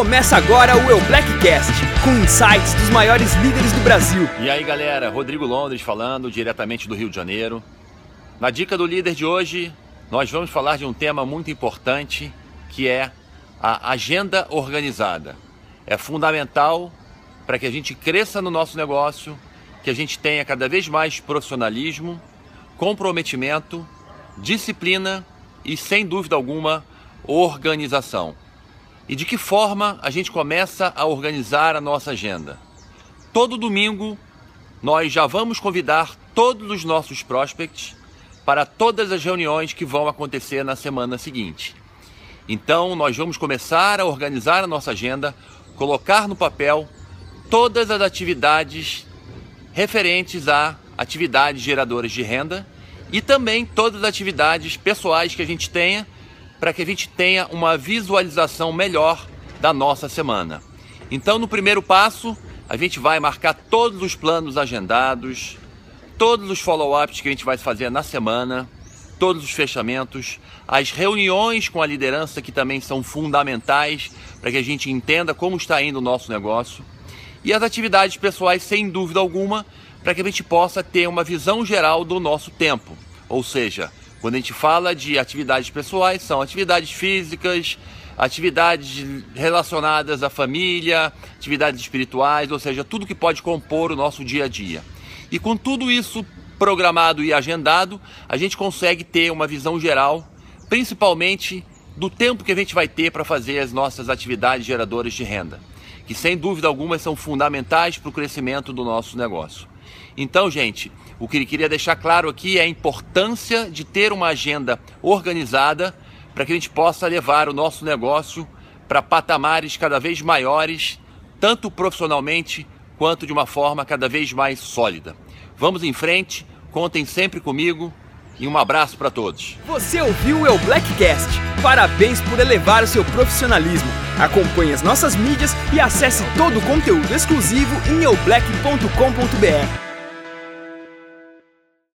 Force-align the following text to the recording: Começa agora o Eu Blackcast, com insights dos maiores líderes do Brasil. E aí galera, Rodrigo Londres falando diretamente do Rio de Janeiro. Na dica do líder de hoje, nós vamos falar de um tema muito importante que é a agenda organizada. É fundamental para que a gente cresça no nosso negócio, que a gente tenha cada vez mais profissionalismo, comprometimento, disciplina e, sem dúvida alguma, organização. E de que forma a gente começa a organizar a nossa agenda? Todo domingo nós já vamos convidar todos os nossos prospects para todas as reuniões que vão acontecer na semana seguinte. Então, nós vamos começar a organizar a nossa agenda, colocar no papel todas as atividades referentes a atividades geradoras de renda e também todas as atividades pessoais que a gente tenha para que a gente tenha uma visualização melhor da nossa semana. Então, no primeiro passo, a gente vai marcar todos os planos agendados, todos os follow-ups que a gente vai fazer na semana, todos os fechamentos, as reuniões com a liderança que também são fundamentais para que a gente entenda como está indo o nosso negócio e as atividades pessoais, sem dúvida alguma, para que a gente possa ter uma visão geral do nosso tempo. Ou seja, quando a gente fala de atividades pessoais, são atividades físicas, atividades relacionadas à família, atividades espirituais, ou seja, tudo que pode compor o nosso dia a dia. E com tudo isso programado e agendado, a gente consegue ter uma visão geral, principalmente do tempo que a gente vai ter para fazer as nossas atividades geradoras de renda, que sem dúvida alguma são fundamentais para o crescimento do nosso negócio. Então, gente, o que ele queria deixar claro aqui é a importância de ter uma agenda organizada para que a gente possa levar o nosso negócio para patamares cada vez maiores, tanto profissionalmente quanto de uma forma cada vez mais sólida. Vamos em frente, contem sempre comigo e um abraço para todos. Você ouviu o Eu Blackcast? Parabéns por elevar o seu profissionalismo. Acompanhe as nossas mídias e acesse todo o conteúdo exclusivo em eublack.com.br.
Começa 0.00 0.34
agora 0.34 0.74
o 0.78 0.90
Eu 0.90 0.98
Blackcast, 1.02 1.74
com 2.02 2.24
insights 2.24 2.72
dos 2.72 2.88
maiores 2.88 3.34
líderes 3.34 3.70
do 3.70 3.80
Brasil. 3.80 4.26
E 4.40 4.48
aí 4.48 4.64
galera, 4.64 5.10
Rodrigo 5.10 5.44
Londres 5.44 5.82
falando 5.82 6.30
diretamente 6.30 6.88
do 6.88 6.94
Rio 6.94 7.10
de 7.10 7.16
Janeiro. 7.16 7.62
Na 8.40 8.48
dica 8.48 8.78
do 8.78 8.86
líder 8.86 9.14
de 9.14 9.26
hoje, 9.26 9.70
nós 10.10 10.30
vamos 10.30 10.48
falar 10.48 10.78
de 10.78 10.86
um 10.86 10.94
tema 10.94 11.26
muito 11.26 11.50
importante 11.50 12.32
que 12.70 12.88
é 12.88 13.12
a 13.60 13.90
agenda 13.90 14.46
organizada. 14.48 15.36
É 15.86 15.98
fundamental 15.98 16.90
para 17.46 17.58
que 17.58 17.66
a 17.66 17.70
gente 17.70 17.94
cresça 17.94 18.40
no 18.40 18.50
nosso 18.50 18.78
negócio, 18.78 19.38
que 19.84 19.90
a 19.90 19.94
gente 19.94 20.18
tenha 20.18 20.46
cada 20.46 20.66
vez 20.66 20.88
mais 20.88 21.20
profissionalismo, 21.20 22.18
comprometimento, 22.78 23.86
disciplina 24.38 25.26
e, 25.62 25.76
sem 25.76 26.06
dúvida 26.06 26.36
alguma, 26.36 26.86
organização. 27.22 28.34
E 29.08 29.16
de 29.16 29.24
que 29.24 29.36
forma 29.36 29.98
a 30.02 30.10
gente 30.10 30.30
começa 30.30 30.92
a 30.94 31.04
organizar 31.04 31.74
a 31.76 31.80
nossa 31.80 32.12
agenda? 32.12 32.58
Todo 33.32 33.56
domingo 33.56 34.16
nós 34.82 35.12
já 35.12 35.26
vamos 35.26 35.60
convidar 35.60 36.16
todos 36.34 36.70
os 36.70 36.84
nossos 36.84 37.22
prospects 37.22 37.96
para 38.44 38.64
todas 38.64 39.12
as 39.12 39.22
reuniões 39.22 39.72
que 39.72 39.84
vão 39.84 40.08
acontecer 40.08 40.64
na 40.64 40.74
semana 40.74 41.18
seguinte. 41.18 41.74
Então, 42.48 42.96
nós 42.96 43.16
vamos 43.16 43.36
começar 43.36 44.00
a 44.00 44.04
organizar 44.04 44.64
a 44.64 44.66
nossa 44.66 44.90
agenda, 44.90 45.34
colocar 45.76 46.26
no 46.26 46.34
papel 46.34 46.88
todas 47.48 47.90
as 47.90 48.00
atividades 48.00 49.06
referentes 49.72 50.48
a 50.48 50.76
atividades 50.96 51.62
geradoras 51.62 52.10
de 52.10 52.22
renda 52.22 52.66
e 53.12 53.20
também 53.20 53.64
todas 53.64 54.02
as 54.02 54.08
atividades 54.08 54.76
pessoais 54.76 55.34
que 55.34 55.42
a 55.42 55.46
gente 55.46 55.70
tenha 55.70 56.06
para 56.60 56.72
que 56.72 56.82
a 56.82 56.86
gente 56.86 57.08
tenha 57.08 57.46
uma 57.46 57.76
visualização 57.76 58.72
melhor 58.72 59.26
da 59.60 59.72
nossa 59.72 60.08
semana. 60.08 60.62
Então, 61.10 61.38
no 61.38 61.48
primeiro 61.48 61.82
passo, 61.82 62.36
a 62.68 62.76
gente 62.76 63.00
vai 63.00 63.18
marcar 63.18 63.54
todos 63.54 64.02
os 64.02 64.14
planos 64.14 64.56
agendados, 64.56 65.56
todos 66.18 66.50
os 66.50 66.60
follow-ups 66.60 67.20
que 67.20 67.28
a 67.28 67.32
gente 67.32 67.44
vai 67.44 67.56
fazer 67.56 67.90
na 67.90 68.02
semana, 68.02 68.68
todos 69.18 69.42
os 69.42 69.50
fechamentos, 69.50 70.38
as 70.68 70.90
reuniões 70.90 71.68
com 71.68 71.82
a 71.82 71.86
liderança 71.86 72.40
que 72.40 72.52
também 72.52 72.80
são 72.80 73.02
fundamentais 73.02 74.10
para 74.40 74.50
que 74.50 74.56
a 74.56 74.62
gente 74.62 74.90
entenda 74.90 75.34
como 75.34 75.56
está 75.56 75.82
indo 75.82 75.98
o 75.98 76.02
nosso 76.02 76.30
negócio 76.30 76.84
e 77.42 77.52
as 77.52 77.62
atividades 77.62 78.16
pessoais, 78.16 78.62
sem 78.62 78.88
dúvida 78.88 79.18
alguma, 79.18 79.64
para 80.02 80.14
que 80.14 80.20
a 80.20 80.24
gente 80.24 80.42
possa 80.42 80.82
ter 80.82 81.08
uma 81.08 81.24
visão 81.24 81.64
geral 81.64 82.04
do 82.04 82.20
nosso 82.20 82.50
tempo. 82.50 82.96
Ou 83.28 83.42
seja, 83.42 83.90
quando 84.20 84.34
a 84.34 84.38
gente 84.38 84.52
fala 84.52 84.94
de 84.94 85.18
atividades 85.18 85.70
pessoais, 85.70 86.22
são 86.22 86.42
atividades 86.42 86.90
físicas, 86.90 87.78
atividades 88.18 89.04
relacionadas 89.34 90.22
à 90.22 90.28
família, 90.28 91.12
atividades 91.36 91.80
espirituais, 91.80 92.52
ou 92.52 92.58
seja, 92.58 92.84
tudo 92.84 93.06
que 93.06 93.14
pode 93.14 93.42
compor 93.42 93.90
o 93.90 93.96
nosso 93.96 94.22
dia 94.22 94.44
a 94.44 94.48
dia. 94.48 94.84
E 95.32 95.38
com 95.38 95.56
tudo 95.56 95.90
isso 95.90 96.24
programado 96.58 97.24
e 97.24 97.32
agendado, 97.32 97.98
a 98.28 98.36
gente 98.36 98.56
consegue 98.58 99.02
ter 99.02 99.32
uma 99.32 99.46
visão 99.46 99.80
geral, 99.80 100.28
principalmente 100.68 101.64
do 101.96 102.10
tempo 102.10 102.44
que 102.44 102.52
a 102.52 102.56
gente 102.56 102.74
vai 102.74 102.86
ter 102.86 103.10
para 103.10 103.24
fazer 103.24 103.58
as 103.58 103.72
nossas 103.72 104.10
atividades 104.10 104.66
geradoras 104.66 105.14
de 105.14 105.24
renda, 105.24 105.58
que 106.06 106.14
sem 106.14 106.36
dúvida 106.36 106.68
alguma 106.68 106.98
são 106.98 107.16
fundamentais 107.16 107.96
para 107.96 108.10
o 108.10 108.12
crescimento 108.12 108.70
do 108.70 108.84
nosso 108.84 109.16
negócio. 109.16 109.66
Então, 110.16 110.50
gente, 110.50 110.90
o 111.18 111.28
que 111.28 111.36
ele 111.36 111.46
queria 111.46 111.68
deixar 111.68 111.96
claro 111.96 112.28
aqui 112.28 112.58
é 112.58 112.62
a 112.62 112.66
importância 112.66 113.70
de 113.70 113.84
ter 113.84 114.12
uma 114.12 114.28
agenda 114.28 114.80
organizada 115.02 115.94
para 116.34 116.44
que 116.44 116.52
a 116.52 116.54
gente 116.54 116.70
possa 116.70 117.06
levar 117.06 117.48
o 117.48 117.52
nosso 117.52 117.84
negócio 117.84 118.46
para 118.88 119.02
patamares 119.02 119.76
cada 119.76 120.00
vez 120.00 120.20
maiores, 120.20 120.98
tanto 121.38 121.70
profissionalmente 121.70 122.66
quanto 122.98 123.26
de 123.26 123.32
uma 123.32 123.46
forma 123.46 123.84
cada 123.84 124.08
vez 124.08 124.32
mais 124.32 124.58
sólida. 124.58 125.16
Vamos 125.56 125.82
em 125.82 125.92
frente, 125.92 126.46
contem 126.70 127.04
sempre 127.04 127.40
comigo 127.40 127.92
e 128.40 128.48
um 128.48 128.56
abraço 128.56 128.96
para 128.96 129.10
todos. 129.10 129.58
Você 129.66 130.00
ouviu 130.00 130.40
o 130.40 130.46
Eu 130.46 130.58
Blackcast? 130.58 131.28
Parabéns 131.62 132.20
por 132.22 132.40
elevar 132.40 132.82
o 132.82 132.86
seu 132.86 133.04
profissionalismo. 133.04 133.88
Acompanhe 134.18 134.72
as 134.72 134.82
nossas 134.82 135.14
mídias 135.14 135.54
e 135.72 135.78
acesse 135.78 136.24
todo 136.36 136.58
o 136.58 136.62
conteúdo 136.62 137.14
exclusivo 137.14 137.74
em 137.88 138.02
eublack.com.br. 138.02 139.89